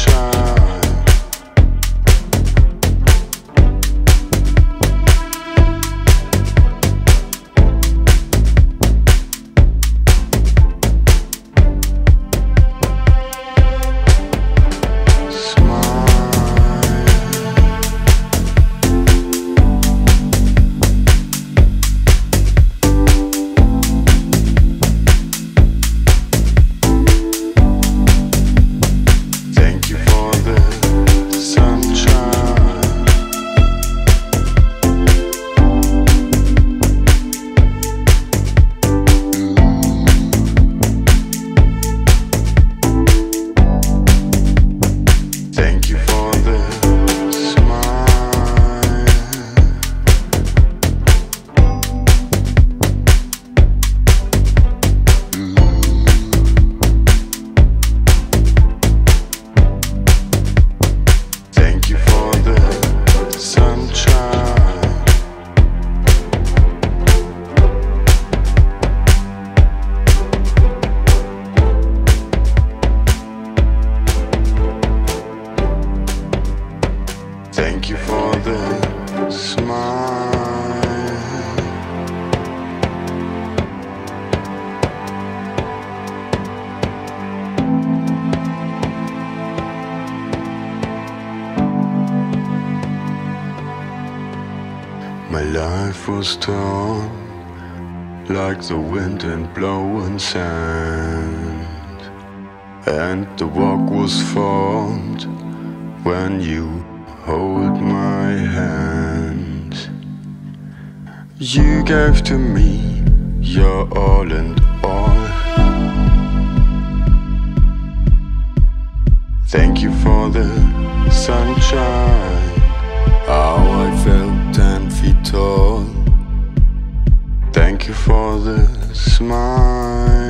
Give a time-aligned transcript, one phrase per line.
[0.00, 0.29] sunshine.
[96.08, 97.10] Was torn
[98.28, 101.66] like the wind and blowing sand.
[102.86, 105.24] And the walk was formed
[106.04, 106.66] when you
[107.26, 109.74] hold my hand.
[111.38, 113.02] You gave to me
[113.40, 115.26] your all and all.
[119.48, 120.48] Thank you for the
[121.10, 122.60] sunshine.
[123.26, 124.39] How I felt
[125.24, 125.84] tall.
[127.52, 130.29] Thank you for the smile.